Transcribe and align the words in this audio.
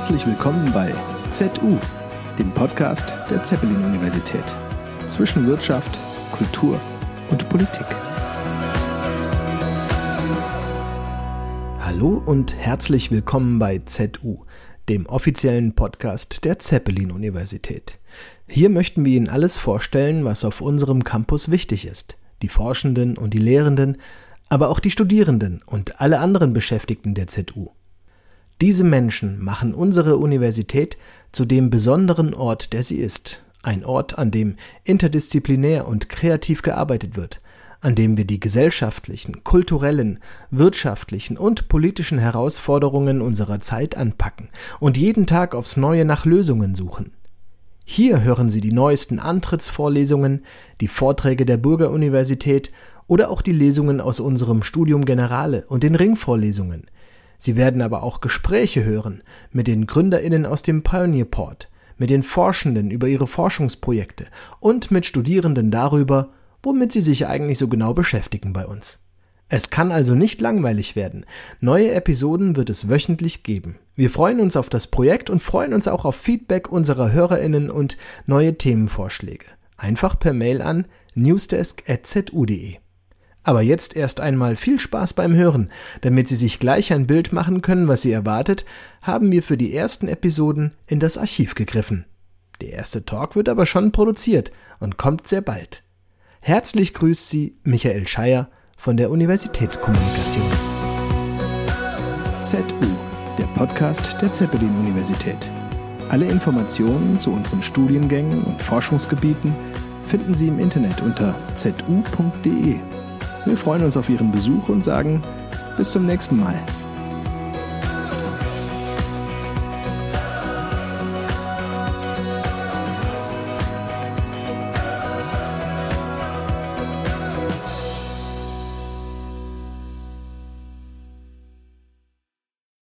herzlich 0.00 0.26
willkommen 0.26 0.72
bei 0.72 0.94
ZU, 1.30 1.76
dem 2.38 2.50
Podcast 2.52 3.12
der 3.28 3.44
Zeppelin-Universität. 3.44 4.56
Zwischen 5.08 5.46
Wirtschaft, 5.46 5.98
Kultur 6.32 6.80
und 7.30 7.46
Politik. 7.50 7.84
Hallo 11.80 12.22
und 12.24 12.56
herzlich 12.56 13.10
willkommen 13.10 13.58
bei 13.58 13.82
ZU, 13.84 14.38
dem 14.88 15.04
offiziellen 15.04 15.74
Podcast 15.74 16.46
der 16.46 16.58
Zeppelin-Universität. 16.58 17.98
Hier 18.48 18.70
möchten 18.70 19.04
wir 19.04 19.14
Ihnen 19.14 19.28
alles 19.28 19.58
vorstellen, 19.58 20.24
was 20.24 20.46
auf 20.46 20.62
unserem 20.62 21.04
Campus 21.04 21.50
wichtig 21.50 21.84
ist. 21.86 22.16
Die 22.40 22.48
Forschenden 22.48 23.18
und 23.18 23.34
die 23.34 23.38
Lehrenden, 23.38 23.98
aber 24.48 24.70
auch 24.70 24.80
die 24.80 24.90
Studierenden 24.90 25.60
und 25.66 26.00
alle 26.00 26.20
anderen 26.20 26.54
Beschäftigten 26.54 27.12
der 27.12 27.26
ZU. 27.26 27.68
Diese 28.60 28.84
Menschen 28.84 29.42
machen 29.42 29.72
unsere 29.72 30.18
Universität 30.18 30.98
zu 31.32 31.46
dem 31.46 31.70
besonderen 31.70 32.34
Ort, 32.34 32.74
der 32.74 32.82
sie 32.82 32.98
ist. 32.98 33.42
Ein 33.62 33.86
Ort, 33.86 34.18
an 34.18 34.30
dem 34.30 34.56
interdisziplinär 34.84 35.88
und 35.88 36.10
kreativ 36.10 36.60
gearbeitet 36.60 37.16
wird, 37.16 37.40
an 37.80 37.94
dem 37.94 38.18
wir 38.18 38.26
die 38.26 38.38
gesellschaftlichen, 38.38 39.44
kulturellen, 39.44 40.18
wirtschaftlichen 40.50 41.38
und 41.38 41.68
politischen 41.68 42.18
Herausforderungen 42.18 43.22
unserer 43.22 43.60
Zeit 43.60 43.96
anpacken 43.96 44.50
und 44.78 44.98
jeden 44.98 45.26
Tag 45.26 45.54
aufs 45.54 45.78
Neue 45.78 46.04
nach 46.04 46.26
Lösungen 46.26 46.74
suchen. 46.74 47.12
Hier 47.86 48.22
hören 48.22 48.50
Sie 48.50 48.60
die 48.60 48.72
neuesten 48.72 49.20
Antrittsvorlesungen, 49.20 50.44
die 50.82 50.88
Vorträge 50.88 51.46
der 51.46 51.56
Bürgeruniversität 51.56 52.72
oder 53.06 53.30
auch 53.30 53.40
die 53.40 53.52
Lesungen 53.52 54.02
aus 54.02 54.20
unserem 54.20 54.62
Studium 54.62 55.06
Generale 55.06 55.64
und 55.68 55.82
den 55.82 55.94
Ringvorlesungen– 55.94 56.82
Sie 57.40 57.56
werden 57.56 57.80
aber 57.80 58.02
auch 58.02 58.20
Gespräche 58.20 58.84
hören 58.84 59.22
mit 59.50 59.66
den 59.66 59.86
GründerInnen 59.86 60.44
aus 60.44 60.62
dem 60.62 60.82
Pioneerport, 60.82 61.70
mit 61.96 62.10
den 62.10 62.22
Forschenden 62.22 62.90
über 62.90 63.08
ihre 63.08 63.26
Forschungsprojekte 63.26 64.26
und 64.60 64.90
mit 64.90 65.06
Studierenden 65.06 65.70
darüber, 65.70 66.34
womit 66.62 66.92
sie 66.92 67.00
sich 67.00 67.26
eigentlich 67.26 67.56
so 67.56 67.68
genau 67.68 67.94
beschäftigen 67.94 68.52
bei 68.52 68.66
uns. 68.66 69.06
Es 69.48 69.70
kann 69.70 69.90
also 69.90 70.14
nicht 70.14 70.42
langweilig 70.42 70.96
werden. 70.96 71.24
Neue 71.60 71.92
Episoden 71.92 72.56
wird 72.56 72.68
es 72.68 72.90
wöchentlich 72.90 73.42
geben. 73.42 73.78
Wir 73.96 74.10
freuen 74.10 74.40
uns 74.40 74.54
auf 74.54 74.68
das 74.68 74.86
Projekt 74.86 75.30
und 75.30 75.42
freuen 75.42 75.72
uns 75.72 75.88
auch 75.88 76.04
auf 76.04 76.16
Feedback 76.16 76.70
unserer 76.70 77.10
HörerInnen 77.10 77.70
und 77.70 77.96
neue 78.26 78.58
Themenvorschläge. 78.58 79.46
Einfach 79.78 80.18
per 80.18 80.34
Mail 80.34 80.60
an 80.60 80.86
newsdesk.zu.de. 81.14 82.76
Aber 83.42 83.62
jetzt 83.62 83.96
erst 83.96 84.20
einmal 84.20 84.54
viel 84.56 84.78
Spaß 84.78 85.14
beim 85.14 85.34
Hören. 85.34 85.70
Damit 86.02 86.28
Sie 86.28 86.36
sich 86.36 86.58
gleich 86.58 86.92
ein 86.92 87.06
Bild 87.06 87.32
machen 87.32 87.62
können, 87.62 87.88
was 87.88 88.02
Sie 88.02 88.12
erwartet, 88.12 88.64
haben 89.02 89.32
wir 89.32 89.42
für 89.42 89.56
die 89.56 89.74
ersten 89.74 90.08
Episoden 90.08 90.72
in 90.86 91.00
das 91.00 91.16
Archiv 91.16 91.54
gegriffen. 91.54 92.04
Der 92.60 92.72
erste 92.72 93.04
Talk 93.06 93.36
wird 93.36 93.48
aber 93.48 93.64
schon 93.64 93.92
produziert 93.92 94.50
und 94.78 94.98
kommt 94.98 95.26
sehr 95.26 95.40
bald. 95.40 95.82
Herzlich 96.40 96.94
grüßt 96.94 97.28
Sie 97.28 97.56
Michael 97.64 98.06
Scheier 98.06 98.50
von 98.76 98.96
der 98.96 99.10
Universitätskommunikation. 99.10 100.44
ZU, 102.42 102.62
der 103.38 103.44
Podcast 103.54 104.20
der 104.20 104.32
Zeppelin-Universität. 104.32 105.50
Alle 106.08 106.26
Informationen 106.26 107.20
zu 107.20 107.30
unseren 107.30 107.62
Studiengängen 107.62 108.42
und 108.42 108.60
Forschungsgebieten 108.60 109.54
finden 110.06 110.34
Sie 110.34 110.48
im 110.48 110.58
Internet 110.58 111.00
unter 111.02 111.34
zu.de. 111.54 112.76
Wir 113.46 113.56
freuen 113.56 113.84
uns 113.84 113.96
auf 113.96 114.08
Ihren 114.08 114.30
Besuch 114.30 114.68
und 114.68 114.84
sagen 114.84 115.22
bis 115.76 115.92
zum 115.92 116.06
nächsten 116.06 116.38
Mal. 116.38 116.54